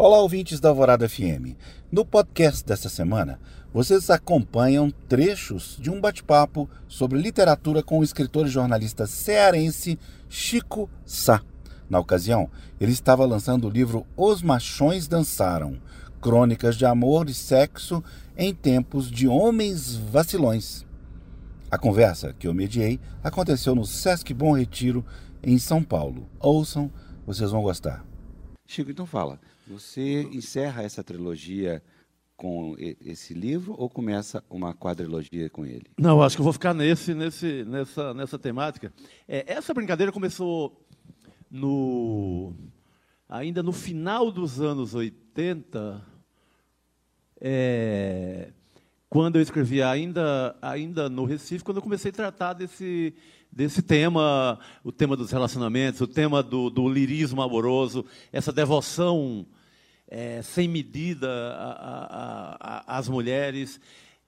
Olá, 0.00 0.20
ouvintes 0.20 0.60
da 0.60 0.68
Alvorada 0.68 1.08
FM. 1.08 1.56
No 1.90 2.06
podcast 2.06 2.64
desta 2.64 2.88
semana, 2.88 3.40
vocês 3.74 4.08
acompanham 4.10 4.92
trechos 5.08 5.76
de 5.80 5.90
um 5.90 6.00
bate-papo 6.00 6.70
sobre 6.86 7.20
literatura 7.20 7.82
com 7.82 7.98
o 7.98 8.04
escritor 8.04 8.46
e 8.46 8.48
jornalista 8.48 9.08
cearense 9.08 9.98
Chico 10.28 10.88
Sá. 11.04 11.42
Na 11.90 11.98
ocasião, 11.98 12.48
ele 12.80 12.92
estava 12.92 13.26
lançando 13.26 13.66
o 13.66 13.70
livro 13.70 14.06
Os 14.16 14.40
Machões 14.40 15.08
Dançaram 15.08 15.80
Crônicas 16.20 16.76
de 16.76 16.86
Amor 16.86 17.28
e 17.28 17.34
Sexo 17.34 18.00
em 18.36 18.54
Tempos 18.54 19.10
de 19.10 19.26
Homens 19.26 19.96
Vacilões. 19.96 20.86
A 21.68 21.76
conversa 21.76 22.32
que 22.38 22.46
eu 22.46 22.54
mediei 22.54 23.00
aconteceu 23.20 23.74
no 23.74 23.84
Sesc 23.84 24.32
Bom 24.32 24.52
Retiro, 24.52 25.04
em 25.42 25.58
São 25.58 25.82
Paulo. 25.82 26.28
Ouçam, 26.38 26.88
vocês 27.26 27.50
vão 27.50 27.62
gostar. 27.62 28.06
Chico, 28.64 28.92
então 28.92 29.04
fala. 29.04 29.40
Você 29.68 30.22
encerra 30.32 30.82
essa 30.82 31.04
trilogia 31.04 31.82
com 32.38 32.74
esse 32.78 33.34
livro 33.34 33.74
ou 33.76 33.90
começa 33.90 34.42
uma 34.48 34.72
quadrilogia 34.72 35.50
com 35.50 35.66
ele? 35.66 35.84
Não, 35.98 36.22
acho 36.22 36.36
que 36.36 36.40
eu 36.40 36.44
vou 36.44 36.52
ficar 36.52 36.72
nesse, 36.72 37.12
nesse, 37.12 37.64
nessa, 37.64 38.14
nessa 38.14 38.38
temática. 38.38 38.90
É, 39.26 39.44
essa 39.46 39.74
brincadeira 39.74 40.10
começou 40.10 40.80
no, 41.50 42.54
ainda 43.28 43.62
no 43.62 43.72
final 43.72 44.32
dos 44.32 44.58
anos 44.58 44.94
80, 44.94 46.02
é, 47.40 48.52
quando 49.10 49.36
eu 49.36 49.42
escrevi 49.42 49.82
ainda, 49.82 50.56
ainda 50.62 51.10
no 51.10 51.24
Recife, 51.26 51.64
quando 51.64 51.78
eu 51.78 51.82
comecei 51.82 52.10
a 52.10 52.14
tratar 52.14 52.54
desse, 52.54 53.14
desse 53.52 53.82
tema, 53.82 54.58
o 54.82 54.92
tema 54.92 55.14
dos 55.14 55.30
relacionamentos, 55.30 56.00
o 56.00 56.06
tema 56.06 56.42
do, 56.42 56.70
do 56.70 56.88
lirismo 56.88 57.42
amoroso, 57.42 58.06
essa 58.32 58.50
devoção 58.50 59.44
é, 60.08 60.40
sem 60.42 60.66
medida 60.66 61.28
às 62.86 63.08
mulheres. 63.08 63.80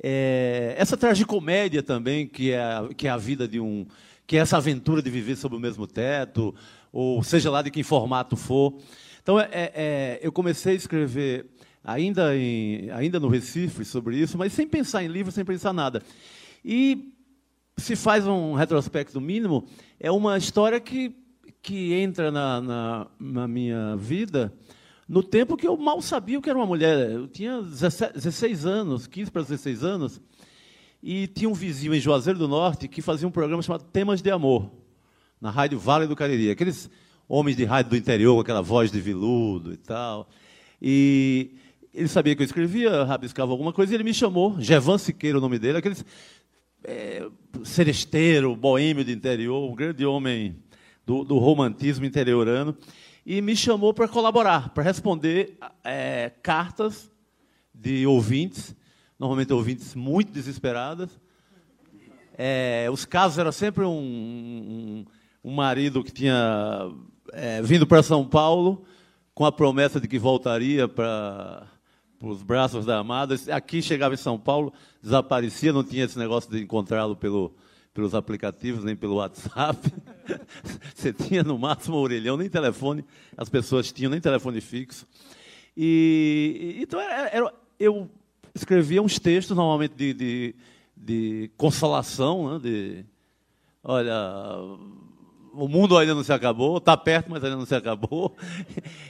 É, 0.03 0.75
essa 0.78 0.97
tragicomédia 0.97 1.83
também, 1.83 2.27
que 2.27 2.53
é, 2.53 2.64
que 2.97 3.06
é 3.06 3.11
a 3.11 3.17
vida 3.17 3.48
de 3.48 3.61
um. 3.61 3.87
que 4.27 4.37
é 4.37 4.41
essa 4.41 4.56
aventura 4.56 5.03
de 5.03 5.11
viver 5.11 5.37
sob 5.37 5.56
o 5.56 5.61
mesmo 5.61 5.87
teto, 5.87 6.55
ou 6.92 7.22
seja 7.22 7.50
lá 7.50 7.62
de 7.62 7.70
que 7.70 7.83
formato 7.83 8.37
for. 8.37 8.78
Então, 9.22 9.39
é, 9.39 9.48
é, 9.53 10.20
eu 10.22 10.33
comecei 10.33 10.72
a 10.72 10.77
escrever 10.77 11.47
ainda, 11.84 12.37
em, 12.37 12.91
ainda 12.91 13.20
no 13.20 13.28
Recife 13.28 13.84
sobre 13.84 14.17
isso, 14.17 14.39
mas 14.39 14.53
sem 14.53 14.67
pensar 14.67 15.03
em 15.03 15.09
livro, 15.09 15.33
sem 15.33 15.44
pensar 15.44 15.72
nada. 15.72 16.03
E 16.65 17.15
se 17.77 17.97
faz 17.97 18.27
um 18.27 18.55
retrospecto 18.55 19.20
mínimo, 19.20 19.67
é 19.98 20.11
uma 20.11 20.37
história 20.37 20.81
que, 20.81 21.15
que 21.62 21.94
entra 21.94 22.31
na, 22.31 22.61
na, 22.61 23.06
na 23.19 23.48
minha 23.48 23.97
vida 23.97 24.53
no 25.11 25.25
tempo 25.25 25.56
que 25.56 25.66
eu 25.66 25.77
mal 25.77 26.00
sabia 26.00 26.39
o 26.39 26.42
que 26.42 26.48
era 26.48 26.56
uma 26.56 26.66
mulher. 26.66 27.11
Eu 27.11 27.27
tinha 27.27 27.61
16 27.61 28.64
anos, 28.64 29.08
15 29.08 29.28
para 29.33 29.42
16 29.42 29.83
anos, 29.83 30.20
e 31.03 31.27
tinha 31.27 31.50
um 31.50 31.53
vizinho 31.53 31.92
em 31.92 31.98
Juazeiro 31.98 32.39
do 32.39 32.47
Norte 32.47 32.86
que 32.86 33.03
fazia 33.03 33.27
um 33.27 33.31
programa 33.33 33.61
chamado 33.61 33.83
Temas 33.83 34.22
de 34.22 34.31
Amor, 34.31 34.70
na 35.41 35.50
rádio 35.50 35.81
Vale 35.81 36.06
do 36.06 36.14
Cariri. 36.14 36.48
Aqueles 36.48 36.88
homens 37.28 37.56
de 37.56 37.64
rádio 37.64 37.91
do 37.91 37.97
interior, 37.97 38.36
com 38.36 38.41
aquela 38.41 38.62
voz 38.62 38.92
de 38.92 39.00
viludo 39.00 39.72
e 39.72 39.77
tal. 39.77 40.28
E 40.81 41.56
ele 41.92 42.06
sabia 42.06 42.36
que 42.36 42.42
eu 42.42 42.47
escrevia, 42.47 43.03
rabiscava 43.03 43.50
alguma 43.50 43.72
coisa, 43.72 43.92
e 43.92 43.97
ele 43.97 44.05
me 44.05 44.14
chamou, 44.14 44.61
Gevan 44.61 44.97
Siqueira, 44.97 45.38
o 45.38 45.41
nome 45.41 45.58
dele, 45.58 45.78
aqueles 45.78 46.05
é, 46.84 47.27
seresteiro, 47.64 48.55
boêmio 48.55 49.05
de 49.05 49.11
interior, 49.11 49.69
um 49.69 49.75
grande 49.75 50.06
homem 50.06 50.55
do, 51.05 51.25
do 51.25 51.36
romantismo 51.36 52.05
interiorano 52.05 52.77
e 53.24 53.40
me 53.40 53.54
chamou 53.54 53.92
para 53.92 54.08
colaborar, 54.08 54.70
para 54.70 54.82
responder 54.82 55.58
é, 55.84 56.32
cartas 56.42 57.10
de 57.74 58.06
ouvintes, 58.06 58.74
normalmente 59.18 59.52
ouvintes 59.52 59.94
muito 59.94 60.32
desesperadas. 60.32 61.10
É, 62.36 62.88
os 62.91 63.04
casos 63.04 63.38
eram 63.38 63.52
sempre 63.52 63.84
um, 63.84 63.91
um, 63.91 65.04
um 65.44 65.54
marido 65.54 66.03
que 66.03 66.12
tinha 66.12 66.91
é, 67.32 67.60
vindo 67.62 67.86
para 67.86 68.03
São 68.03 68.26
Paulo 68.26 68.84
com 69.34 69.44
a 69.44 69.53
promessa 69.53 70.00
de 70.00 70.09
que 70.09 70.19
voltaria 70.19 70.88
para 70.88 71.66
os 72.22 72.42
braços 72.42 72.84
da 72.84 72.98
amada. 72.98 73.34
Aqui 73.53 73.82
chegava 73.82 74.14
em 74.14 74.19
São 74.19 74.38
Paulo, 74.38 74.72
desaparecia, 75.03 75.72
não 75.72 75.84
tinha 75.84 76.04
esse 76.04 76.19
negócio 76.19 76.50
de 76.50 76.62
encontrá-lo 76.62 77.16
pelo, 77.16 77.54
pelos 77.93 78.15
aplicativos, 78.15 78.84
nem 78.84 78.97
pelo 78.97 79.17
WhatsApp. 79.17 79.78
Você 80.95 81.12
tinha 81.12 81.43
no 81.43 81.59
máximo 81.59 81.97
um 81.97 82.01
orelhão, 82.01 82.37
nem 82.37 82.49
telefone, 82.49 83.05
as 83.37 83.49
pessoas 83.49 83.93
tinham 83.93 84.11
nem 84.11 84.21
telefone 84.21 84.61
fixo. 84.61 85.06
E, 85.77 86.77
então 86.81 87.01
era, 87.01 87.28
era, 87.28 87.55
eu 87.78 88.09
escrevia 88.55 89.03
uns 89.03 89.19
textos, 89.19 89.56
normalmente 89.56 89.95
de, 89.95 90.15
de, 90.15 90.55
de 90.97 91.51
consolação, 91.56 92.55
né, 92.55 92.59
de 92.59 93.05
olha, 93.83 94.15
o 95.53 95.69
mundo 95.69 95.97
ainda 95.97 96.15
não 96.15 96.22
se 96.22 96.33
acabou, 96.33 96.78
está 96.78 96.97
perto, 96.97 97.31
mas 97.31 97.43
ainda 97.43 97.56
não 97.56 97.66
se 97.66 97.75
acabou. 97.75 98.37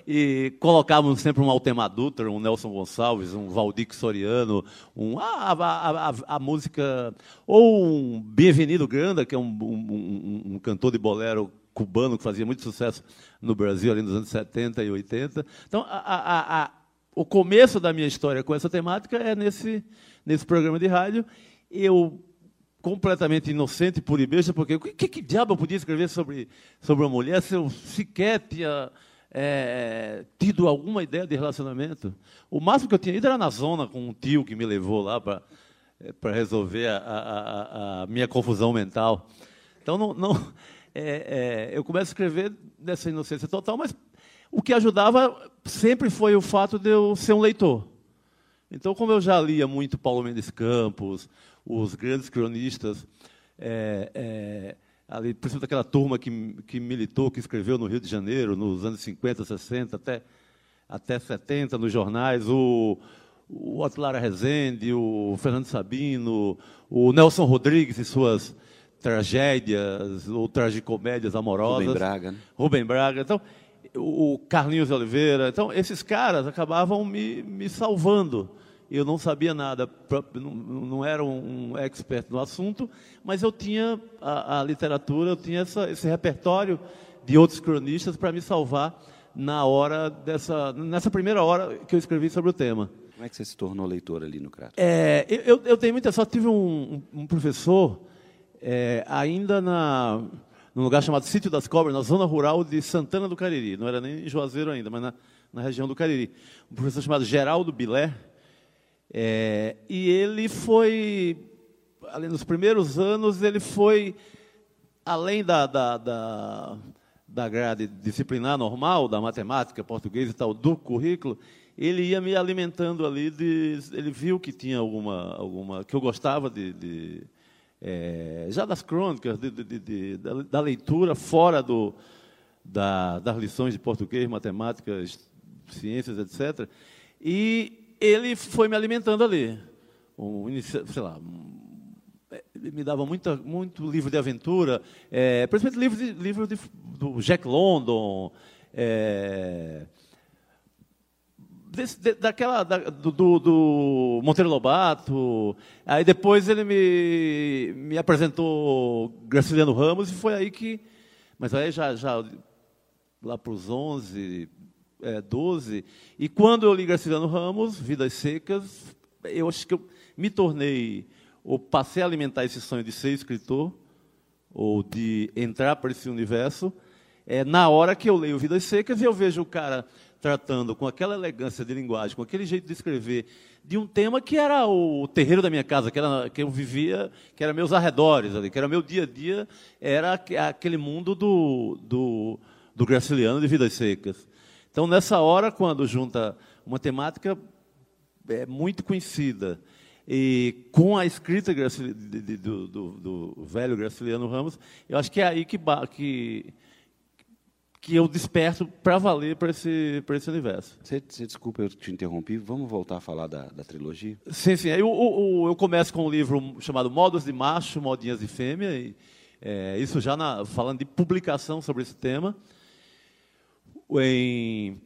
E 0.07 0.53
colocávamos 0.59 1.21
sempre 1.21 1.43
um 1.43 1.51
Altemar 1.51 1.89
Dutra, 1.89 2.31
um 2.31 2.41
Nelson 2.41 2.71
Gonçalves, 2.71 3.35
um 3.35 3.49
Valdir 3.49 3.87
Soriano, 3.93 4.65
um, 4.97 5.19
a, 5.19 5.53
a, 5.53 6.09
a, 6.11 6.15
a, 6.27 6.39
música, 6.39 7.15
ou 7.47 7.85
um 7.85 8.21
Bienvenido 8.21 8.89
Granda, 8.89 9.25
que 9.25 9.35
é 9.35 9.39
um, 9.39 9.57
um, 9.63 10.55
um, 10.55 10.59
cantor 10.59 10.93
de 10.93 10.99
bolero 10.99 11.53
cubano 11.73 12.19
que 12.19 12.25
fazia 12.25 12.45
muito 12.45 12.63
sucesso 12.63 13.05
no 13.41 13.55
Brasil 13.55 13.93
ali 13.93 14.03
nos 14.03 14.15
anos 14.15 14.29
70 14.29 14.83
e 14.83 14.91
80. 14.91 15.47
Então, 15.69 15.87
o 17.15 17.25
começo 17.25 17.79
da 17.79 17.93
minha 17.93 18.07
história 18.07 18.43
com 18.43 18.55
essa 18.55 18.69
temática 18.69 19.17
é 19.17 19.35
nesse, 19.35 19.85
nesse 20.25 20.45
programa 20.45 20.79
de 20.79 20.87
rádio. 20.87 21.25
Eu 21.71 22.21
completamente 22.83 23.51
inocente, 23.51 24.03
e 24.19 24.27
besta, 24.27 24.53
porque 24.53 24.75
o 24.75 24.81
que, 24.81 25.09
que 25.09 25.23
diabo 25.23 25.53
eu 25.53 25.57
podia 25.57 25.77
escrever 25.77 26.09
sobre, 26.09 26.49
sobre 26.81 27.05
uma 27.05 27.11
mulher 27.11 27.43
se 27.43 27.55
eu 27.55 27.69
sequer 27.71 28.41
tinha 28.41 28.91
é, 29.31 30.25
tido 30.39 30.67
alguma 30.67 31.03
ideia 31.03 31.27
de 31.27 31.37
relacionamento? 31.37 32.15
O 32.51 32.61
máximo 32.61 32.89
que 32.89 32.95
eu 32.95 32.99
tinha 32.99 33.17
ido 33.17 33.27
era 33.27 33.39
na 33.39 33.51
zona 33.51 33.87
com 33.87 34.09
um 34.09 34.13
tio 34.13 34.45
que 34.45 34.55
me 34.55 34.65
levou 34.65 35.03
lá 35.03 35.21
para 35.21 35.43
para 36.21 36.33
resolver 36.33 36.87
a, 36.89 36.97
a, 36.97 38.03
a, 38.03 38.07
minha 38.07 38.27
confusão 38.27 38.73
mental. 38.73 39.29
Então, 39.83 39.99
não, 39.99 40.15
não 40.15 40.33
é, 40.95 41.71
é, 41.73 41.77
eu 41.77 41.85
começo 41.85 42.11
a 42.11 42.13
escrever 42.13 42.53
dessa 42.79 43.11
inocência 43.11 43.47
total, 43.47 43.77
mas 43.77 43.95
o 44.51 44.63
que 44.63 44.73
ajudava 44.73 45.51
sempre 45.65 46.11
foi 46.11 46.35
o 46.35 46.41
fato 46.41 46.79
de 46.79 46.91
eu 46.91 47.15
ser 47.15 47.33
um 47.33 47.41
leitor. 47.41 47.87
Então, 48.71 48.95
como 48.95 49.13
eu 49.13 49.21
já 49.21 49.41
lia 49.41 49.67
muito 49.67 49.99
Paulo 49.99 50.23
Mendes 50.23 50.51
Campos, 50.51 51.29
os 51.65 51.95
grandes 51.95 52.29
cronistas, 52.29 53.07
é, 53.59 54.11
é, 54.15 54.77
ali, 55.09 55.35
principalmente 55.35 55.65
aquela 55.65 55.85
turma 55.85 56.19
que, 56.19 56.57
que 56.67 56.81
militou, 56.81 57.31
que 57.31 57.41
escreveu 57.41 57.77
no 57.77 57.87
Rio 57.87 58.01
de 58.01 58.09
Janeiro, 58.09 58.57
nos 58.57 58.85
anos 58.85 59.01
50, 59.01 59.45
60, 59.45 59.97
até, 59.97 60.23
até 60.89 61.19
70, 61.19 61.77
nos 61.77 61.93
jornais, 61.93 62.49
o, 62.49 62.99
o 63.49 63.85
Atlara 63.85 64.19
Rezende, 64.19 64.93
o 64.93 65.37
Fernando 65.39 65.67
Sabino, 65.67 66.59
o 66.89 67.13
Nelson 67.13 67.45
Rodrigues 67.45 67.99
e 67.99 68.05
suas 68.05 68.55
tragédias 69.01 70.29
ou 70.29 70.49
tragicomédias 70.49 71.35
amorosas. 71.35 71.87
Rubem 71.87 71.95
Braga. 71.95 72.33
Né? 72.33 72.39
Rubem 72.55 72.85
Braga. 72.85 73.21
Então, 73.23 73.41
o 73.97 74.39
Carlinhos 74.49 74.91
Oliveira. 74.91 75.49
Então, 75.49 75.73
esses 75.73 76.03
caras 76.03 76.47
acabavam 76.47 77.05
me, 77.05 77.43
me 77.43 77.69
salvando 77.69 78.51
eu 78.91 79.05
não 79.05 79.17
sabia 79.17 79.55
nada, 79.55 79.89
não 80.35 81.05
era 81.05 81.25
um 81.25 81.79
expert 81.79 82.27
no 82.29 82.41
assunto, 82.41 82.91
mas 83.25 83.43
eu 83.43 83.53
tinha 83.53 84.01
a, 84.21 84.61
a 84.61 84.65
literatura, 84.65 85.31
eu 85.31 85.37
tinha 85.37 85.61
essa, 85.61 85.89
esse 85.91 86.09
repertório 86.09 86.79
de 87.25 87.39
outros 87.39 87.61
cronistas 87.61 88.17
para 88.17 88.33
me 88.33 88.41
salvar 88.41 89.01
na 89.35 89.65
hora 89.65 90.11
dessa, 90.11 90.73
nessa 90.73 91.11
primeira 91.11 91.43
hora 91.43 91.79
que 91.87 91.95
eu 91.95 91.99
escrevi 91.99 92.29
sobre 92.29 92.51
o 92.51 92.53
tema. 92.53 92.91
Como 93.15 93.25
é 93.25 93.29
que 93.29 93.37
você 93.37 93.45
se 93.45 93.57
tornou 93.57 93.87
leitor 93.87 94.25
ali 94.25 94.41
no 94.41 94.51
Crato? 94.51 94.75
É, 94.77 95.25
eu, 95.29 95.63
eu 95.65 95.77
tenho 95.77 95.93
muita 95.93 96.11
sorte, 96.11 96.33
tive 96.33 96.49
um, 96.49 97.03
um 97.13 97.27
professor 97.27 98.01
é, 98.61 99.05
ainda 99.07 99.61
na, 99.61 100.23
num 100.75 100.83
lugar 100.83 101.03
chamado 101.03 101.25
Sítio 101.25 101.51
das 101.51 101.69
Cobras, 101.69 101.95
na 101.95 102.03
zona 102.03 102.25
rural 102.25 102.65
de 102.65 102.81
Santana 102.83 103.29
do 103.29 103.37
Cariri, 103.37 103.77
não 103.77 103.87
era 103.87 104.01
nem 104.01 104.25
em 104.25 104.29
Juazeiro 104.29 104.71
ainda, 104.71 104.91
mas 104.91 105.03
na, 105.03 105.15
na 105.53 105.63
região 105.63 105.87
do 105.87 105.95
Cariri. 105.95 106.33
Um 106.73 106.75
professor 106.75 107.03
chamado 107.03 107.25
Geraldo 107.25 107.71
Bilé, 107.71 108.15
é, 109.13 109.77
e 109.89 110.09
ele 110.09 110.49
foi, 110.49 111.37
ali 112.09 112.29
nos 112.29 112.45
primeiros 112.45 112.99
anos, 112.99 113.43
ele 113.43 113.59
foi, 113.59 114.15
além 115.05 115.43
da, 115.43 115.67
da, 115.67 115.99
da, 115.99 116.79
da 117.27 117.49
grade 117.49 117.89
disciplinar 117.89 118.57
normal, 118.57 119.09
da 119.09 119.21
matemática, 119.21 119.83
português 119.83 120.31
e 120.31 120.33
tal, 120.33 120.55
do 120.55 120.77
currículo, 120.77 121.37
ele 121.77 122.03
ia 122.03 122.21
me 122.21 122.37
alimentando 122.37 123.05
ali, 123.05 123.31
de, 123.31 123.81
ele 123.93 124.13
viu 124.13 124.39
que 124.39 124.53
tinha 124.53 124.79
alguma, 124.79 125.35
alguma 125.35 125.83
que 125.83 125.97
eu 125.97 126.01
gostava 126.01 126.49
de, 126.49 126.73
de 126.73 127.23
é, 127.81 128.47
já 128.51 128.65
das 128.65 128.83
crônicas, 128.83 129.39
de, 129.39 129.51
de, 129.51 130.17
da, 130.19 130.43
da, 130.43 130.61
leitura 130.61 131.15
fora 131.15 131.63
do, 131.63 131.95
da, 132.65 133.19
das 133.19 133.37
lições 133.39 133.73
de 133.73 133.79
português, 133.79 134.29
matemática, 134.29 134.93
ciências, 135.69 136.19
etc. 136.19 136.69
E 137.21 137.80
ele 138.01 138.35
foi 138.35 138.69
me 138.69 138.77
alimentando 138.77 139.23
ali. 139.23 139.59
Um, 140.19 140.47
sei 140.63 141.03
lá, 141.03 141.21
ele 142.55 142.71
me 142.71 142.85
dava 142.85 143.05
muito 143.07 143.91
livro 143.91 144.11
de 144.11 144.19
aventura, 144.19 144.83
é, 145.11 145.47
principalmente 145.47 145.81
livro, 145.81 145.99
de, 145.99 146.13
livro 146.13 146.47
de, 146.47 146.59
do 146.99 147.21
Jack 147.21 147.47
London, 147.47 148.33
é, 148.73 149.87
desse, 151.71 151.99
de, 152.01 152.15
daquela, 152.15 152.63
da, 152.63 152.79
do, 152.79 153.11
do, 153.11 153.39
do, 153.39 154.21
Monteiro 154.23 154.51
Lobato. 154.51 155.57
Aí 155.87 156.05
depois 156.05 156.49
ele 156.49 156.65
me, 156.65 157.73
me 157.75 157.99
apresentou 157.99 159.09
Graciliano 159.27 159.73
Ramos 159.73 160.11
e 160.11 160.15
foi 160.15 160.35
aí 160.35 160.51
que. 160.51 160.81
Mas 161.39 161.55
aí 161.55 161.71
já, 161.73 161.95
já 161.95 162.23
lá 163.23 163.39
para 163.39 163.53
os 163.53 163.71
11, 163.71 164.49
é, 165.03 165.21
12. 165.21 165.85
E 166.19 166.29
quando 166.29 166.65
eu 166.65 166.75
li 166.75 166.87
Graciliano 166.87 167.27
Ramos, 167.27 167.79
Vidas 167.79 168.13
Secas, 168.13 168.95
eu 169.25 169.49
acho 169.49 169.67
que 169.67 169.75
eu 169.75 169.87
me 170.17 170.31
tornei, 170.31 171.07
ou 171.45 171.59
passei 171.59 172.03
a 172.03 172.07
alimentar 172.07 172.45
esse 172.45 172.61
sonho 172.61 172.85
de 172.85 172.93
ser 172.93 173.11
escritor, 173.11 173.73
ou 174.53 174.83
de 174.83 175.31
entrar 175.37 175.77
para 175.77 175.91
esse 175.91 176.09
universo, 176.09 176.73
é 177.27 177.45
na 177.45 177.69
hora 177.69 177.95
que 177.95 178.11
eu 178.11 178.17
leio 178.17 178.39
Vidas 178.39 178.65
Secas 178.65 179.01
e 179.01 179.05
eu 179.05 179.13
vejo 179.13 179.43
o 179.43 179.47
cara 179.47 179.87
tratando 180.21 180.77
com 180.77 180.87
aquela 180.87 181.15
elegância 181.15 181.65
de 181.65 181.73
linguagem, 181.73 182.15
com 182.15 182.23
aquele 182.23 182.45
jeito 182.45 182.67
de 182.67 182.73
escrever, 182.73 183.27
de 183.65 183.79
um 183.79 183.87
tema 183.87 184.21
que 184.21 184.37
era 184.37 184.67
o 184.67 185.09
terreiro 185.09 185.41
da 185.41 185.49
minha 185.49 185.65
casa, 185.65 185.91
que, 185.91 185.99
era, 185.99 186.29
que 186.29 186.43
eu 186.43 186.51
vivia, 186.51 187.11
que 187.35 187.43
era 187.43 187.55
meus 187.55 187.73
arredores 187.73 188.35
ali, 188.35 188.51
que 188.51 188.59
era 188.59 188.69
meu 188.69 188.83
dia 188.83 189.05
a 189.05 189.07
dia, 189.07 189.49
era 189.81 190.21
aquele 190.49 190.77
mundo 190.77 191.15
do, 191.15 191.79
do, 191.83 192.39
do 192.75 192.85
graciliano 192.85 193.41
de 193.41 193.47
Vidas 193.47 193.73
Secas. 193.73 194.29
Então, 194.71 194.87
nessa 194.87 195.21
hora, 195.21 195.51
quando 195.51 195.87
junta 195.87 196.37
uma 196.65 196.79
temática 196.79 197.37
é, 198.29 198.47
muito 198.47 198.85
conhecida 198.85 199.61
e 200.07 200.67
com 200.73 200.97
a 200.97 201.07
escrita 201.07 201.53
do, 201.55 202.67
do, 202.69 202.91
do, 202.93 203.45
velho 203.45 203.77
Graciliano 203.77 204.29
Ramos, 204.29 204.59
eu 204.89 204.99
acho 204.99 205.11
que 205.11 205.21
é 205.21 205.27
aí 205.27 205.45
que, 205.45 205.59
que 205.91 206.55
que 207.81 207.97
eu 207.97 208.07
desperto 208.07 208.67
para 208.67 208.99
valer 208.99 209.37
para 209.37 209.51
esse, 209.51 210.05
esse 210.07 210.31
universo. 210.31 210.79
Você, 210.83 211.03
você, 211.07 211.27
desculpa, 211.27 211.63
eu 211.63 211.69
te 211.69 211.91
interrompi. 211.91 212.37
Vamos 212.37 212.69
voltar 212.69 212.99
a 212.99 213.01
falar 213.01 213.27
da, 213.27 213.47
da 213.47 213.65
trilogia? 213.65 214.19
Sim, 214.31 214.55
sim. 214.55 214.69
Eu, 214.69 214.87
eu, 214.87 215.45
eu, 215.47 215.57
começo 215.57 215.93
com 215.93 216.05
um 216.05 216.11
livro 216.11 216.57
chamado 216.61 216.91
Modos 216.91 217.25
de 217.25 217.33
Macho, 217.33 217.81
Modinhas 217.81 218.21
de 218.21 218.27
Fêmea. 218.27 218.77
E, 218.77 218.95
é, 219.41 219.79
isso 219.79 219.99
já 219.99 220.15
na, 220.15 220.45
falando 220.45 220.81
de 220.81 220.85
publicação 220.85 221.63
sobre 221.63 221.83
esse 221.83 221.97
tema. 221.97 222.37
Em, 223.99 224.81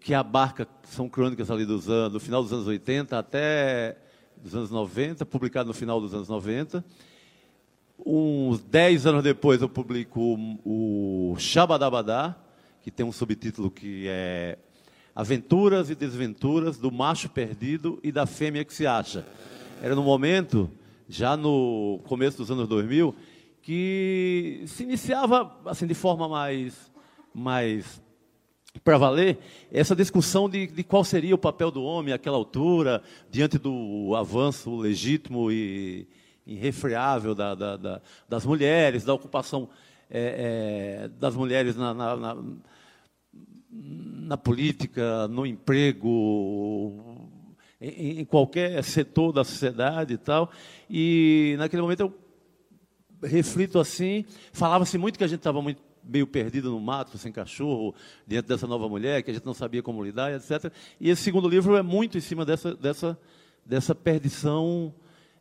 que 0.00 0.14
abarca, 0.14 0.66
são 0.84 1.08
crônicas 1.08 1.50
ali 1.50 1.64
dos 1.64 1.88
anos, 1.88 2.14
do 2.14 2.20
final 2.20 2.42
dos 2.42 2.52
anos 2.52 2.66
80 2.66 3.18
até 3.18 3.96
dos 4.36 4.54
anos 4.54 4.70
90, 4.70 5.26
publicado 5.26 5.68
no 5.68 5.74
final 5.74 6.00
dos 6.00 6.14
anos 6.14 6.28
90. 6.28 6.84
Uns 8.04 8.60
dez 8.60 9.06
anos 9.06 9.22
depois 9.22 9.60
eu 9.60 9.68
publico 9.68 10.20
o, 10.64 11.32
o 11.32 11.36
que 12.80 12.90
tem 12.90 13.04
um 13.04 13.12
subtítulo 13.12 13.70
que 13.70 14.06
é 14.08 14.58
Aventuras 15.14 15.90
e 15.90 15.94
Desventuras 15.94 16.78
do 16.78 16.92
Macho 16.92 17.28
Perdido 17.28 17.98
e 18.02 18.12
da 18.12 18.24
Fêmea 18.24 18.64
que 18.64 18.72
se 18.72 18.86
acha. 18.86 19.26
Era 19.82 19.94
no 19.94 20.02
momento, 20.02 20.70
já 21.08 21.36
no 21.36 22.00
começo 22.04 22.38
dos 22.38 22.50
anos 22.50 22.68
2000, 22.68 23.14
que 23.60 24.62
se 24.66 24.84
iniciava 24.84 25.56
assim 25.66 25.86
de 25.86 25.94
forma 25.94 26.28
mais, 26.28 26.90
mais 27.34 28.00
para 28.84 28.98
valer 28.98 29.38
essa 29.72 29.96
discussão 29.96 30.48
de, 30.48 30.66
de, 30.66 30.84
qual 30.84 31.04
seria 31.04 31.34
o 31.34 31.38
papel 31.38 31.70
do 31.70 31.82
homem 31.82 32.12
àquela 32.12 32.36
altura, 32.36 33.02
diante 33.30 33.58
do 33.58 34.14
avanço 34.14 34.76
legítimo 34.76 35.50
e, 35.50 36.06
irrefreável 36.46 37.34
da, 37.34 37.54
da, 37.54 37.76
da, 37.76 38.02
das 38.28 38.44
mulheres, 38.44 39.04
da 39.04 39.12
ocupação 39.12 39.68
é, 40.10 41.04
é, 41.04 41.08
das 41.08 41.36
mulheres 41.36 41.76
na, 41.76 41.92
na, 41.92 42.16
na, 42.16 42.36
na, 43.70 44.36
política, 44.38 45.28
no 45.28 45.44
emprego, 45.44 47.26
em, 47.78 48.20
em, 48.20 48.24
qualquer 48.24 48.82
setor 48.82 49.32
da 49.32 49.44
sociedade 49.44 50.14
e 50.14 50.18
tal. 50.18 50.50
E 50.88 51.54
naquele 51.58 51.82
momento 51.82 52.00
eu 52.00 52.14
reflito 53.22 53.78
assim, 53.78 54.24
falava-se 54.52 54.96
muito 54.96 55.18
que 55.18 55.24
a 55.24 55.28
gente 55.28 55.40
estava 55.40 55.60
muito 55.60 55.82
meio 56.08 56.26
perdido 56.26 56.70
no 56.70 56.80
mato, 56.80 57.18
sem 57.18 57.30
cachorro, 57.30 57.94
diante 58.26 58.46
dessa 58.46 58.66
nova 58.66 58.88
mulher, 58.88 59.22
que 59.22 59.30
a 59.30 59.34
gente 59.34 59.44
não 59.44 59.54
sabia 59.54 59.82
como 59.82 60.02
lidar, 60.02 60.32
etc. 60.32 60.72
E 60.98 61.10
esse 61.10 61.22
segundo 61.22 61.48
livro 61.48 61.76
é 61.76 61.82
muito 61.82 62.16
em 62.16 62.20
cima 62.20 62.44
dessa, 62.44 62.74
dessa, 62.74 63.18
dessa 63.64 63.94
perdição 63.94 64.94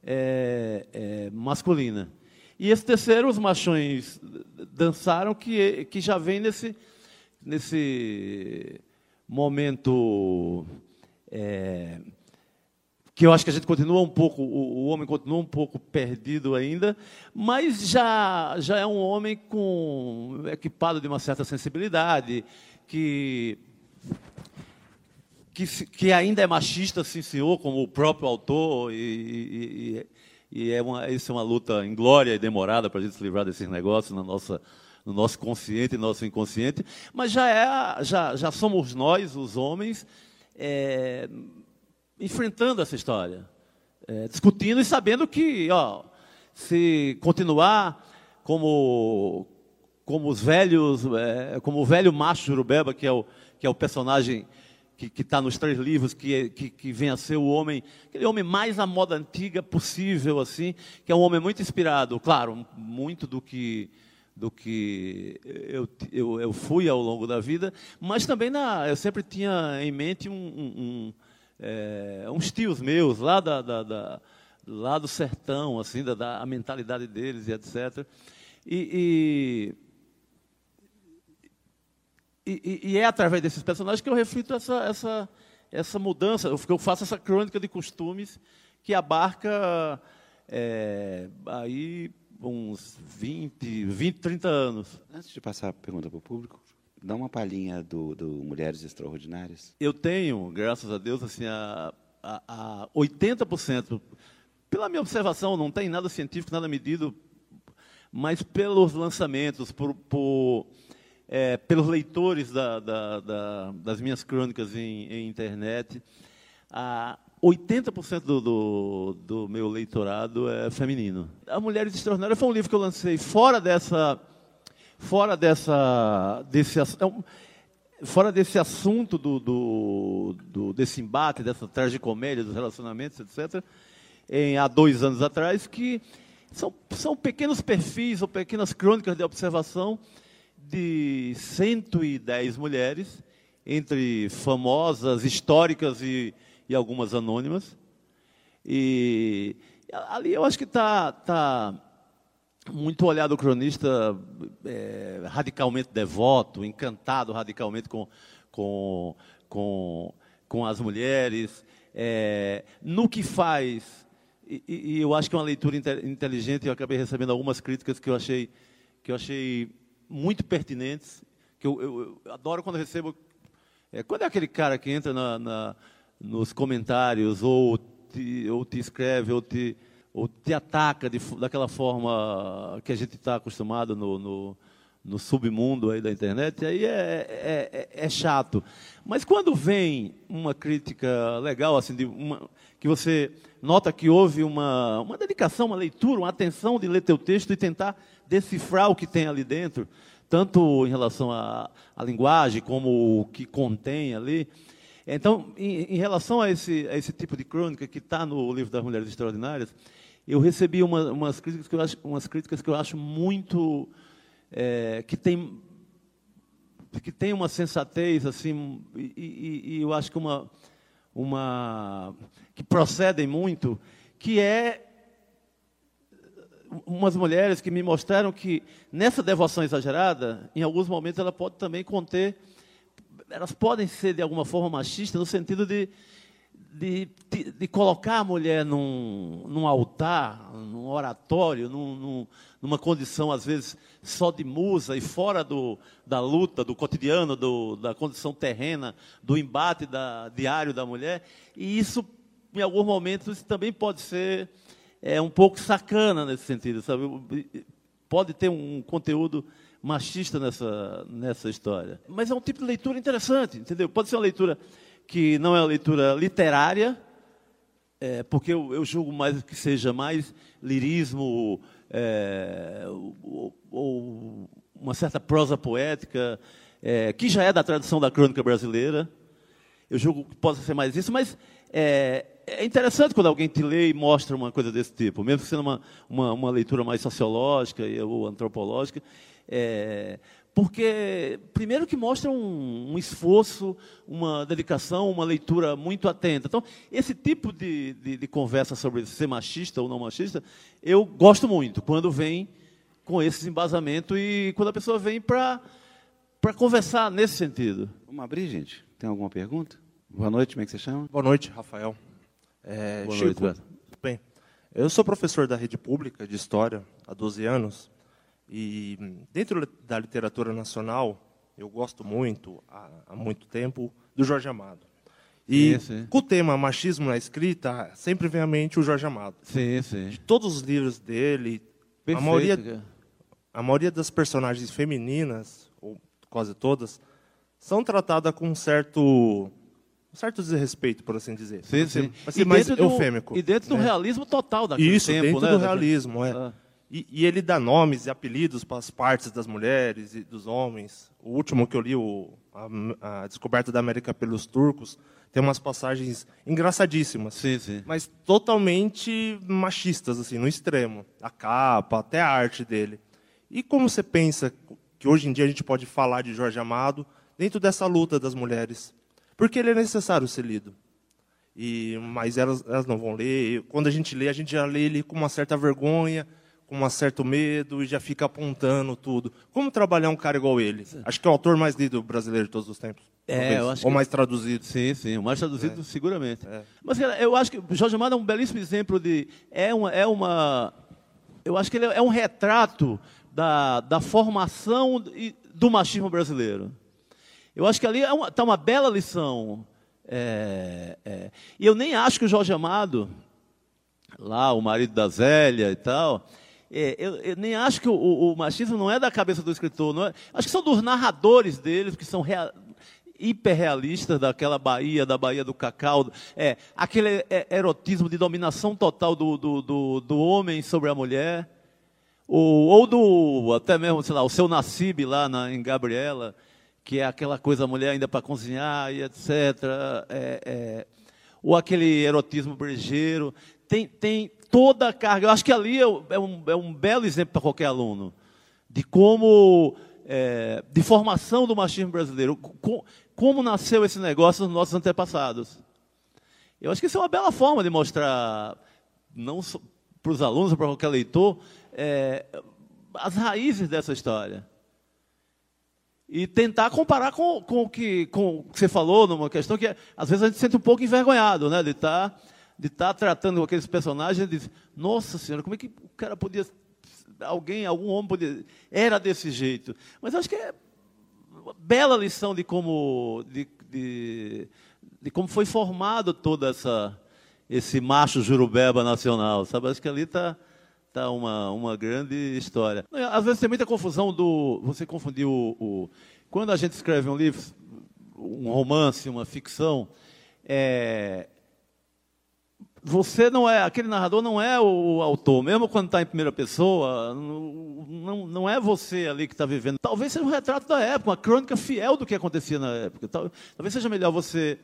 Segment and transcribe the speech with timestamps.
[0.03, 2.11] é, é, masculina.
[2.59, 4.19] E esse terceiro, os machões
[4.73, 6.75] dançaram, que, que já vem nesse,
[7.41, 8.81] nesse
[9.27, 10.65] momento
[11.31, 11.99] é,
[13.17, 15.79] que eu acho que a gente continua um pouco, o, o, homem continua um pouco
[15.79, 16.95] perdido ainda,
[17.33, 22.45] mas já, já é um homem com equipado de uma certa sensibilidade,
[22.87, 23.57] que
[25.51, 30.05] que, que ainda é machista, sim, senhor, como o próprio autor, e,
[30.51, 33.23] e, e é uma, isso é uma luta inglória e demorada para a gente se
[33.23, 34.61] livrar desses negócios na nossa,
[35.03, 39.57] no nosso consciente e no nosso inconsciente, mas já, é, já, já somos nós, os
[39.57, 40.05] homens,
[40.55, 41.27] é,
[42.19, 43.47] enfrentando essa história,
[44.07, 46.03] é, discutindo e sabendo que, ó,
[46.53, 48.05] se continuar
[48.43, 49.45] como,
[50.05, 53.25] como os velhos, é, como o velho macho Jurubeba, que é o,
[53.59, 54.47] que é o personagem
[54.97, 58.43] que está nos três livros, que, que, que vem a ser o homem, aquele homem
[58.43, 60.73] mais à moda antiga possível, assim,
[61.05, 63.91] que é um homem muito inspirado, claro, muito do que
[64.35, 69.23] do que eu, eu, eu fui ao longo da vida, mas também na, eu sempre
[69.23, 71.13] tinha em mente um, um,
[71.59, 74.21] é, uns tios meus lá, da, da, da,
[74.65, 78.05] lá do sertão, assim, da, da a mentalidade deles e etc.
[78.65, 79.87] E, e
[82.49, 85.29] e, e, é através desses personagens que eu reflito essa, essa,
[85.69, 88.39] essa mudança, eu, faço essa crônica de costumes
[88.81, 90.01] que abarca
[90.47, 92.09] é, aí
[92.41, 95.01] uns 20, 20, 30 anos.
[95.13, 96.61] Antes de passar a pergunta para o público,
[97.01, 99.75] dá uma palhinha do, do, Mulheres Extraordinárias.
[99.79, 104.01] Eu tenho, graças a Deus, assim, a, a, a 80%,
[104.69, 107.15] pela minha observação, não tem nada científico, nada medido,
[108.11, 110.67] mas pelos lançamentos, por, por
[111.27, 116.01] é, pelos leitores da, da, da, das minhas crônicas em, em internet,
[116.71, 121.29] a 80% do, do, do, meu leitorado é feminino.
[121.45, 124.19] A Mulheres Extraordinárias foi um livro que eu lancei fora dessa,
[124.97, 126.85] fora dessa, desse, é
[128.03, 133.63] fora desse assunto do, do, do, desse embate, dessa tragicomédia dos relacionamentos, etc.,
[134.29, 136.01] em, há dois anos atrás, que
[136.51, 139.97] são, são pequenos perfis ou pequenas crônicas de observação
[140.57, 143.23] de 110 mulheres
[143.65, 146.33] entre famosas, históricas e,
[146.67, 147.77] e algumas anônimas.
[148.65, 149.55] E
[150.09, 151.73] ali eu acho que está tá
[152.71, 154.17] muito olhado o cronista
[154.65, 158.07] é, radicalmente devoto, encantado radicalmente com,
[158.51, 159.15] com,
[159.49, 160.13] com,
[160.47, 164.05] com as mulheres, é, no que faz.
[164.47, 166.67] E, e, eu acho que é uma leitura inteligente.
[166.67, 168.49] Eu acabei recebendo algumas críticas que eu achei,
[169.03, 169.69] que eu achei
[170.09, 171.23] muito pertinentes.
[171.59, 173.15] Que eu, eu, eu adoro quando recebo.
[173.91, 175.75] É, quando é aquele cara que entra na, na,
[176.19, 179.75] nos comentários ou te, ou te escreve ou te,
[180.17, 184.57] ou te ataca de, daquela forma que a gente está acostumado no, no,
[185.05, 188.63] no, submundo aí da internet, aí é, é, é, é, chato.
[189.05, 193.31] Mas quando vem uma crítica legal, assim, uma, que você
[193.61, 197.55] nota que houve uma, uma dedicação, uma leitura, uma atenção de ler teu texto e
[197.55, 197.95] tentar
[198.27, 199.87] decifrar o que tem ali dentro,
[200.27, 204.47] tanto em relação à, à linguagem como o que contém ali,
[205.05, 208.69] então, em, em relação a esse, a esse, tipo de crônica que está no livro
[208.69, 209.73] das Mulheres Extraordinárias,
[210.27, 213.87] eu recebi uma, umas, críticas que eu acho, umas críticas que eu acho muito
[214.51, 215.61] é, que tem
[217.01, 220.49] que tem uma sensatez assim e, e, e, eu acho que uma
[221.15, 222.13] uma
[222.53, 223.79] que procedem muito
[224.19, 224.83] que é
[226.85, 231.83] umas mulheres que me mostraram que nessa devoção exagerada em alguns momentos ela pode também
[231.83, 232.37] conter
[233.29, 235.89] elas podem ser de alguma forma machistas no sentido de,
[236.73, 242.27] de, de, de colocar a mulher num, num altar, num oratório, num, num,
[242.61, 247.75] numa condição, às vezes, só de musa e fora do, da luta, do cotidiano, do,
[247.75, 251.23] da condição terrena, do embate da, diário da mulher.
[251.55, 252.05] E isso,
[252.53, 254.49] em alguns momentos, também pode ser
[255.01, 257.03] é, um pouco sacana nesse sentido, sabe?
[258.07, 259.45] Pode ter um conteúdo
[259.81, 261.99] machista nessa, nessa história.
[262.07, 263.87] Mas é um tipo de leitura interessante, entendeu?
[263.87, 264.57] Pode ser uma leitura
[265.07, 266.97] que não é uma leitura literária,
[267.99, 272.83] é, porque eu, eu, julgo mais que seja mais lirismo é,
[273.23, 276.39] ou, ou, uma certa prosa poética,
[276.83, 279.09] é, que já é da tradição da crônica brasileira.
[279.89, 281.37] Eu julgo que possa ser mais isso, mas
[281.71, 285.61] é, é interessante quando alguém te lê e mostra uma coisa desse tipo, mesmo sendo
[285.61, 289.01] uma, uma, uma leitura mais sociológica ou antropológica.
[290.57, 296.47] Porque, primeiro, que mostra um, um, esforço, uma dedicação, uma leitura muito atenta.
[296.47, 300.43] Então, esse tipo de, de, de, conversa sobre ser machista ou não machista,
[300.81, 302.49] eu gosto muito, quando vem
[303.05, 305.61] com esse embasamento e quando a pessoa vem para
[306.55, 307.87] conversar nesse sentido.
[308.07, 308.83] Vamos abrir, gente?
[308.97, 309.77] Tem alguma pergunta?
[310.09, 311.07] Boa noite, como é que você chama?
[311.11, 311.95] Boa noite, Rafael.
[312.63, 314.19] É, Boa Chico, noite, Tudo bem.
[314.73, 317.91] Eu sou professor da rede pública de História há 12 anos
[318.49, 318.97] e
[319.31, 321.21] dentro da literatura nacional,
[321.57, 324.85] eu gosto muito, há, há muito tempo, do Jorge Amado.
[325.47, 326.07] E sim, sim.
[326.09, 329.35] com o tema machismo na escrita, sempre vem à mente o Jorge Amado.
[329.43, 330.09] Sim, sim.
[330.09, 331.61] De todos os livros dele,
[332.03, 332.83] Perfeito, a maioria,
[333.53, 335.99] a maioria das personagens femininas, ou
[336.29, 336.99] quase todas,
[337.59, 339.49] são tratadas com um certo
[340.13, 341.63] um certo desrespeito, por assim dizer.
[341.63, 342.11] Sim, sim.
[342.25, 343.37] Mas ser mais eufêmico.
[343.37, 343.77] E dentro né?
[343.77, 345.51] do realismo total daquele Isso, tempo, dentro né?
[345.51, 346.31] do realismo, é.
[346.31, 346.53] Ah.
[346.89, 351.11] E, e, ele dá nomes e apelidos para as partes das mulheres e dos homens.
[351.21, 354.97] O último que eu li, o, a, a, Descoberta da América pelos Turcos,
[355.31, 357.83] tem umas passagens engraçadíssimas, sim, sim.
[357.85, 361.05] mas totalmente machistas, assim, no extremo.
[361.21, 362.99] A capa, até a arte dele.
[363.51, 364.53] E como você pensa
[364.97, 367.05] que hoje em dia a gente pode falar de Jorge Amado
[367.37, 368.93] dentro dessa luta das mulheres?
[369.35, 370.73] Porque ele é necessário ser lido.
[371.55, 373.63] E, mas elas, elas não vão ler.
[373.63, 376.25] Quando a gente lê, a gente já lê ele com uma certa vergonha,
[376.67, 379.31] com um certo medo e já fica apontando tudo.
[379.53, 380.85] Como trabalhar um cara igual ele?
[381.05, 383.03] Acho que é o autor mais lido brasileiro de todos os tempos.
[383.25, 384.63] É, Ou mais traduzido.
[384.65, 385.83] Sim, sim, o mais traduzido é.
[385.83, 386.45] seguramente.
[386.45, 386.63] É.
[386.83, 390.73] Mas eu acho que Jorge Amado é um belíssimo exemplo de é uma, é uma
[391.43, 392.99] eu acho que ele é um retrato
[393.31, 395.01] da, da formação
[395.53, 396.71] do machismo brasileiro.
[397.55, 399.65] Eu acho que ali está é uma, tá uma bela lição.
[400.05, 401.31] É, é.
[401.57, 403.09] E eu nem acho que o Jorge Amado,
[404.19, 406.27] lá, o marido da Zélia e tal,
[406.71, 410.09] é, eu, eu, nem acho que o, o, machismo não é da cabeça do escritor,
[410.09, 412.51] é, acho que são dos narradores deles, que são real,
[413.19, 419.61] hiperrealistas daquela Bahia, da Bahia do Cacau, é, aquele erotismo de dominação total do, do,
[419.61, 421.49] do, do homem sobre a mulher,
[422.27, 426.35] ou, ou, do, até mesmo, sei lá, o seu Nassib lá na, em Gabriela,
[426.83, 429.29] que é aquela coisa, a mulher ainda para cozinhar e etc.,
[430.09, 430.87] é, é,
[431.41, 433.33] ou aquele erotismo brejeiro,
[433.67, 435.27] tem, tem toda a carga.
[435.27, 438.13] Eu acho que ali é, é um, é um belo exemplo para qualquer aluno
[438.69, 439.75] de como
[440.05, 442.35] é, de formação do machismo brasileiro.
[442.35, 442.83] Com,
[443.15, 445.59] como nasceu esse negócio nos nossos antepassados.
[446.61, 448.57] Eu acho que isso é uma bela forma de mostrar,
[449.15, 449.41] não
[450.01, 451.37] para os alunos, para qualquer leitor,
[451.73, 452.25] é,
[452.93, 454.47] as raízes dessa história.
[456.09, 459.75] E tentar comparar com, com, o que, com o que você falou, numa questão que
[459.95, 461.61] às vezes a gente se sente um pouco envergonhado, né?
[461.61, 462.17] De estar tá,
[462.57, 466.45] de estar tá tratando aqueles personagens dizer, nossa senhora, como é que o cara podia.
[467.21, 468.45] Alguém, algum homem podia.
[468.71, 469.75] Era desse jeito.
[470.01, 470.53] Mas acho que é
[471.31, 474.47] uma bela lição de como, de, de,
[475.01, 476.99] de como foi formado toda essa
[477.49, 479.69] esse macho jurubeba nacional, sabe?
[479.69, 480.35] Acho que ali está
[480.91, 482.83] tá uma, uma grande história.
[483.11, 484.59] Às vezes tem muita confusão do.
[484.63, 485.89] Você confundiu o, o,
[486.29, 487.41] Quando a gente escreve um livro,
[488.17, 489.87] um romance, uma ficção,
[490.43, 491.29] é,
[492.87, 497.13] você não é, aquele narrador não é o autor, mesmo quando está em primeira pessoa,
[497.13, 499.75] não, não é você ali que está vivendo.
[499.81, 503.09] Talvez seja um retrato da época, uma crônica fiel do que acontecia na época.
[503.09, 504.57] Talvez seja melhor você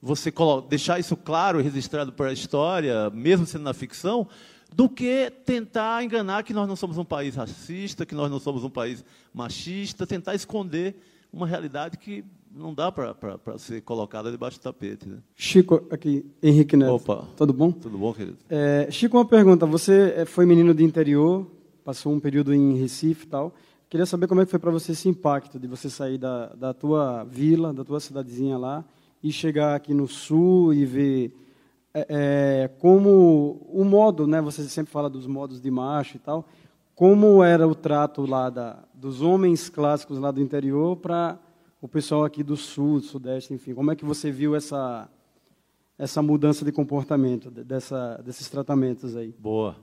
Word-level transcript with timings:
você 0.00 0.32
deixar 0.68 0.98
isso 1.00 1.16
claro 1.16 1.60
e 1.60 1.62
registrado 1.62 2.12
para 2.12 2.28
a 2.28 2.32
história, 2.32 3.10
mesmo 3.10 3.44
sendo 3.44 3.64
na 3.64 3.74
ficção, 3.74 4.28
do 4.72 4.88
que 4.88 5.30
tentar 5.44 6.04
enganar 6.04 6.44
que 6.44 6.54
nós 6.54 6.68
não 6.68 6.76
somos 6.76 6.96
um 6.98 7.04
país 7.04 7.34
racista, 7.34 8.06
que 8.06 8.14
nós 8.14 8.30
não 8.30 8.38
somos 8.38 8.62
um 8.62 8.70
país 8.70 9.04
machista, 9.34 10.06
tentar 10.06 10.36
esconder 10.36 10.96
uma 11.32 11.46
realidade 11.46 11.98
que 11.98 12.24
não 12.54 12.74
dá 12.74 12.90
para 12.90 13.14
ser 13.58 13.82
colocada 13.82 14.30
debaixo 14.30 14.58
do 14.58 14.62
tapete. 14.62 15.08
Né? 15.08 15.18
Chico, 15.34 15.86
aqui, 15.90 16.24
Henrique 16.42 16.76
Neto. 16.76 16.94
Opa. 16.94 17.26
Tudo 17.36 17.52
bom? 17.52 17.70
Tudo 17.72 17.98
bom, 17.98 18.12
querido. 18.12 18.38
É, 18.48 18.88
Chico, 18.90 19.16
uma 19.16 19.24
pergunta. 19.24 19.66
Você 19.66 20.14
é, 20.16 20.24
foi 20.24 20.46
menino 20.46 20.74
de 20.74 20.84
interior, 20.84 21.46
passou 21.84 22.12
um 22.12 22.20
período 22.20 22.54
em 22.54 22.76
Recife 22.76 23.26
e 23.26 23.28
tal. 23.28 23.54
Queria 23.88 24.04
saber 24.04 24.26
como 24.26 24.40
é 24.40 24.44
que 24.44 24.50
foi 24.50 24.58
para 24.60 24.70
você 24.70 24.92
esse 24.92 25.08
impacto 25.08 25.58
de 25.58 25.66
você 25.66 25.88
sair 25.88 26.18
da, 26.18 26.48
da 26.48 26.74
tua 26.74 27.24
vila, 27.24 27.72
da 27.72 27.84
tua 27.84 28.00
cidadezinha 28.00 28.58
lá, 28.58 28.84
e 29.22 29.32
chegar 29.32 29.74
aqui 29.74 29.94
no 29.94 30.06
sul 30.06 30.74
e 30.74 30.84
ver 30.84 31.34
é, 31.94 32.06
é, 32.08 32.68
como 32.78 33.66
o 33.72 33.84
modo, 33.84 34.26
né? 34.26 34.40
Você 34.42 34.62
sempre 34.64 34.92
fala 34.92 35.08
dos 35.08 35.26
modos 35.26 35.60
de 35.60 35.70
macho 35.70 36.16
e 36.16 36.20
tal. 36.20 36.46
Como 36.94 37.42
era 37.42 37.66
o 37.66 37.74
trato 37.74 38.26
lá 38.26 38.50
da, 38.50 38.84
dos 38.92 39.22
homens 39.22 39.68
clássicos 39.68 40.18
lá 40.18 40.30
do 40.30 40.42
interior 40.42 40.96
para 40.96 41.38
o 41.80 41.88
pessoal 41.88 42.24
aqui 42.24 42.42
do 42.42 42.56
sul, 42.56 43.00
do 43.00 43.06
sudeste, 43.06 43.54
enfim. 43.54 43.74
Como 43.74 43.90
é 43.90 43.96
que 43.96 44.04
você 44.04 44.30
viu 44.30 44.54
essa 44.54 45.08
essa 45.98 46.22
mudança 46.22 46.64
de 46.64 46.70
comportamento 46.70 47.50
dessa, 47.50 48.22
desses 48.24 48.48
tratamentos 48.48 49.16
aí? 49.16 49.34
Boa. 49.36 49.76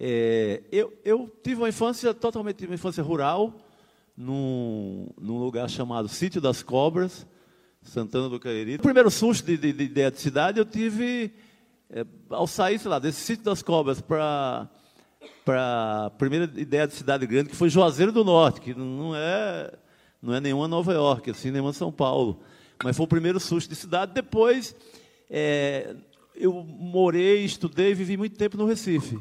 É, 0.00 0.62
eu, 0.72 0.92
eu 1.04 1.30
tive 1.44 1.60
uma 1.60 1.68
infância 1.68 2.12
totalmente 2.12 2.66
uma 2.66 2.74
infância 2.74 3.02
rural, 3.04 3.54
num, 4.16 5.08
num 5.20 5.38
lugar 5.38 5.70
chamado 5.70 6.08
Sítio 6.08 6.40
das 6.40 6.62
Cobras, 6.62 7.24
Santana 7.82 8.28
do 8.28 8.40
Cariri. 8.40 8.74
O 8.74 8.82
primeiro 8.82 9.10
susto 9.10 9.46
de, 9.46 9.56
de, 9.56 9.72
de 9.72 9.84
ideia 9.84 10.10
de 10.10 10.18
cidade 10.18 10.58
eu 10.58 10.64
tive 10.64 11.32
é, 11.88 12.04
ao 12.28 12.46
sair, 12.46 12.78
sei 12.78 12.90
lá, 12.90 12.98
desse 12.98 13.20
Sítio 13.20 13.44
das 13.44 13.62
Cobras 13.62 14.00
para 14.00 14.68
para 15.44 16.06
a 16.06 16.10
primeira 16.10 16.50
ideia 16.56 16.86
de 16.86 16.94
cidade 16.94 17.26
grande, 17.26 17.50
que 17.50 17.56
foi 17.56 17.68
Juazeiro 17.68 18.10
do 18.10 18.24
Norte, 18.24 18.60
que 18.60 18.74
não 18.74 19.14
é 19.14 19.70
não 20.22 20.34
é 20.34 20.40
nenhuma 20.40 20.68
Nova 20.68 20.92
York, 20.92 21.30
assim, 21.30 21.50
nenhuma 21.50 21.72
São 21.72 21.90
Paulo. 21.90 22.40
Mas 22.82 22.96
foi 22.96 23.04
o 23.04 23.08
primeiro 23.08 23.40
susto 23.40 23.68
de 23.68 23.76
cidade. 23.76 24.12
Depois, 24.12 24.74
é, 25.28 25.94
eu 26.34 26.52
morei, 26.52 27.44
estudei 27.44 27.94
vivi 27.94 28.16
muito 28.16 28.36
tempo 28.36 28.56
no 28.56 28.66
Recife. 28.66 29.18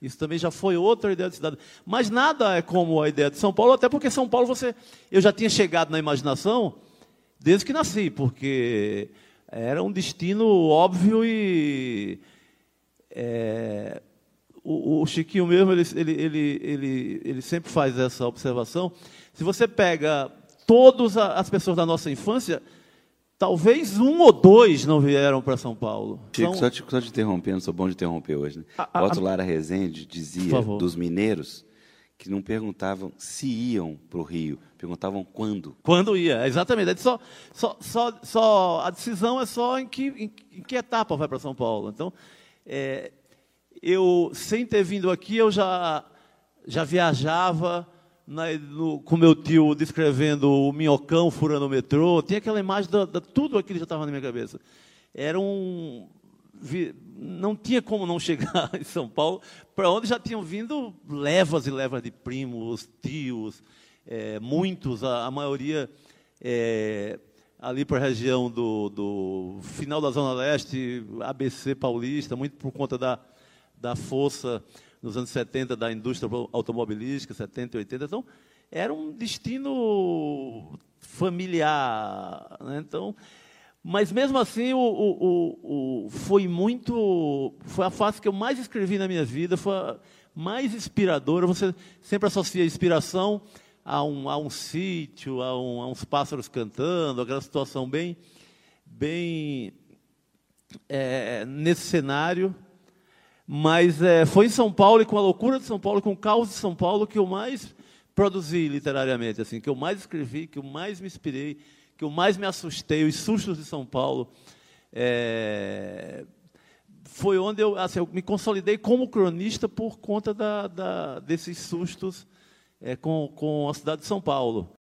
Isso 0.00 0.18
também 0.18 0.36
já 0.36 0.50
foi 0.50 0.76
outra 0.76 1.12
ideia 1.12 1.30
de 1.30 1.36
cidade. 1.36 1.56
Mas 1.86 2.10
nada 2.10 2.56
é 2.56 2.62
como 2.62 3.00
a 3.00 3.08
ideia 3.08 3.30
de 3.30 3.38
São 3.38 3.52
Paulo, 3.52 3.72
até 3.72 3.88
porque 3.88 4.10
São 4.10 4.28
Paulo 4.28 4.46
você, 4.46 4.74
eu 5.10 5.20
já 5.20 5.32
tinha 5.32 5.48
chegado 5.48 5.90
na 5.90 5.98
imaginação 5.98 6.74
desde 7.38 7.64
que 7.64 7.72
nasci, 7.72 8.10
porque 8.10 9.10
era 9.46 9.82
um 9.82 9.92
destino 9.92 10.46
óbvio 10.68 11.24
e 11.24 12.18
é, 13.10 14.02
o, 14.64 15.02
o, 15.02 15.06
Chiquinho 15.06 15.46
mesmo 15.46 15.72
ele, 15.72 15.82
ele, 15.94 16.12
ele, 16.12 16.60
ele, 16.62 17.20
ele 17.24 17.42
sempre 17.42 17.70
faz 17.70 17.98
essa 17.98 18.26
observação 18.26 18.92
se 19.32 19.42
você 19.42 19.66
pega 19.66 20.30
todas 20.66 21.16
as 21.16 21.48
pessoas 21.50 21.76
da 21.76 21.86
nossa 21.86 22.10
infância, 22.10 22.62
talvez 23.38 23.98
um 23.98 24.20
ou 24.20 24.32
dois 24.32 24.86
não 24.86 25.00
vieram 25.00 25.42
para 25.42 25.56
São 25.56 25.74
Paulo. 25.74 26.20
Chico, 26.32 26.48
então, 26.48 26.54
só, 26.54 26.70
te, 26.70 26.84
só 26.86 27.00
te 27.00 27.08
interrompendo, 27.08 27.60
sou 27.60 27.74
bom 27.74 27.88
de 27.88 27.94
interromper 27.94 28.36
hoje. 28.36 28.58
Né? 28.58 28.64
A, 28.76 29.02
Otto 29.02 29.20
Lara 29.20 29.42
Rezende 29.42 30.06
dizia 30.06 30.60
dos 30.78 30.94
mineiros 30.94 31.64
que 32.18 32.30
não 32.30 32.40
perguntavam 32.40 33.12
se 33.18 33.48
iam 33.48 33.98
para 34.08 34.20
o 34.20 34.22
Rio, 34.22 34.58
perguntavam 34.78 35.24
quando. 35.24 35.76
Quando 35.82 36.16
ia, 36.16 36.46
exatamente. 36.46 37.00
Só, 37.00 37.18
só, 37.52 37.76
só, 37.80 38.20
só, 38.22 38.82
a 38.84 38.90
decisão 38.90 39.40
é 39.40 39.46
só 39.46 39.78
em 39.78 39.88
que, 39.88 40.06
em, 40.08 40.32
em 40.58 40.62
que 40.62 40.76
etapa 40.76 41.16
vai 41.16 41.26
para 41.26 41.40
São 41.40 41.54
Paulo. 41.54 41.88
Então, 41.88 42.12
é, 42.64 43.10
eu, 43.82 44.30
sem 44.32 44.64
ter 44.64 44.84
vindo 44.84 45.10
aqui, 45.10 45.36
eu 45.36 45.50
já, 45.50 46.04
já 46.66 46.84
viajava 46.84 47.86
na, 48.26 48.52
no, 48.52 49.00
com 49.00 49.16
meu 49.16 49.34
tio 49.34 49.74
descrevendo 49.74 50.50
o 50.50 50.72
minhocão 50.72 51.30
furando 51.30 51.66
o 51.66 51.68
metrô, 51.68 52.22
tinha 52.22 52.38
aquela 52.38 52.60
imagem 52.60 52.90
da, 52.90 53.04
da 53.04 53.20
tudo 53.20 53.58
aquilo 53.58 53.78
já 53.78 53.84
estava 53.84 54.06
na 54.06 54.12
minha 54.12 54.22
cabeça. 54.22 54.60
Era 55.12 55.38
um 55.38 56.08
não 57.16 57.56
tinha 57.56 57.82
como 57.82 58.06
não 58.06 58.18
chegar 58.20 58.70
em 58.78 58.84
São 58.84 59.08
Paulo, 59.08 59.42
para 59.74 59.90
onde 59.90 60.06
já 60.06 60.18
tinham 60.18 60.42
vindo 60.42 60.94
levas 61.08 61.66
e 61.66 61.70
levas 61.70 62.02
de 62.02 62.10
primos, 62.10 62.88
tios, 63.02 63.62
é, 64.06 64.38
muitos, 64.38 65.02
a, 65.02 65.26
a 65.26 65.30
maioria 65.30 65.90
é, 66.40 67.18
ali 67.58 67.84
para 67.84 67.98
a 67.98 68.00
região 68.00 68.50
do, 68.50 68.88
do, 68.88 69.58
final 69.62 70.00
da 70.00 70.10
Zona 70.10 70.34
Leste, 70.34 71.04
ABC 71.20 71.74
paulista, 71.74 72.36
muito 72.36 72.56
por 72.56 72.72
conta 72.72 72.96
da, 72.98 73.18
da 73.82 73.96
força 73.96 74.62
nos 75.02 75.16
anos 75.16 75.30
70 75.30 75.74
da 75.74 75.92
indústria 75.92 76.30
automobilística, 76.52 77.34
70 77.34 77.76
e 77.76 77.78
80. 77.78 78.04
Então, 78.04 78.24
era 78.70 78.94
um 78.94 79.10
destino 79.10 80.78
familiar. 81.00 82.56
Né? 82.60 82.78
Então, 82.78 83.14
mas 83.82 84.12
mesmo 84.12 84.38
assim, 84.38 84.72
o, 84.72 84.78
o, 84.78 86.04
o, 86.06 86.10
foi 86.10 86.46
muito. 86.46 87.52
Foi 87.64 87.84
a 87.84 87.90
fase 87.90 88.20
que 88.20 88.28
eu 88.28 88.32
mais 88.32 88.60
escrevi 88.60 88.96
na 88.96 89.08
minha 89.08 89.24
vida, 89.24 89.56
foi 89.56 89.74
a 89.74 89.96
mais 90.32 90.72
inspiradora. 90.72 91.44
Você 91.48 91.74
sempre 92.00 92.28
associa 92.28 92.64
inspiração 92.64 93.42
a 93.84 94.04
um, 94.04 94.30
a 94.30 94.38
um 94.38 94.48
sítio, 94.48 95.42
a, 95.42 95.60
um, 95.60 95.82
a 95.82 95.88
uns 95.88 96.04
pássaros 96.04 96.46
cantando, 96.46 97.20
aquela 97.20 97.40
situação 97.40 97.90
bem, 97.90 98.16
bem 98.86 99.72
é, 100.88 101.44
nesse 101.44 101.80
cenário. 101.80 102.54
Mas 103.46 104.00
é, 104.00 104.24
foi 104.24 104.46
em 104.46 104.50
São 104.50 104.72
Paulo 104.72 105.02
e 105.02 105.06
com 105.06 105.18
a 105.18 105.20
loucura 105.20 105.58
de 105.58 105.64
São 105.64 105.78
Paulo, 105.78 106.00
com 106.00 106.12
o 106.12 106.16
caos 106.16 106.48
de 106.48 106.54
São 106.54 106.74
Paulo, 106.74 107.06
que 107.06 107.18
eu 107.18 107.26
mais 107.26 107.74
produzi 108.14 108.68
literariamente, 108.68 109.40
assim, 109.40 109.60
que 109.60 109.68
eu 109.68 109.74
mais 109.74 110.00
escrevi, 110.00 110.46
que 110.46 110.58
eu 110.58 110.62
mais 110.62 111.00
me 111.00 111.06
inspirei, 111.06 111.58
que 111.96 112.04
eu 112.04 112.10
mais 112.10 112.36
me 112.36 112.46
assustei, 112.46 113.04
os 113.04 113.16
sustos 113.16 113.58
de 113.58 113.64
São 113.64 113.84
Paulo. 113.84 114.30
É, 114.92 116.24
foi 117.04 117.38
onde 117.38 117.62
eu, 117.62 117.76
assim, 117.76 117.98
eu, 117.98 118.08
me 118.10 118.22
consolidei 118.22 118.78
como 118.78 119.08
cronista 119.08 119.68
por 119.68 119.98
conta 119.98 120.32
da, 120.32 120.66
da, 120.66 121.18
desses 121.20 121.58
sustos 121.58 122.26
é, 122.80 122.96
com, 122.96 123.32
com 123.34 123.68
a 123.68 123.74
cidade 123.74 124.02
de 124.02 124.06
São 124.06 124.20
Paulo. 124.20 124.76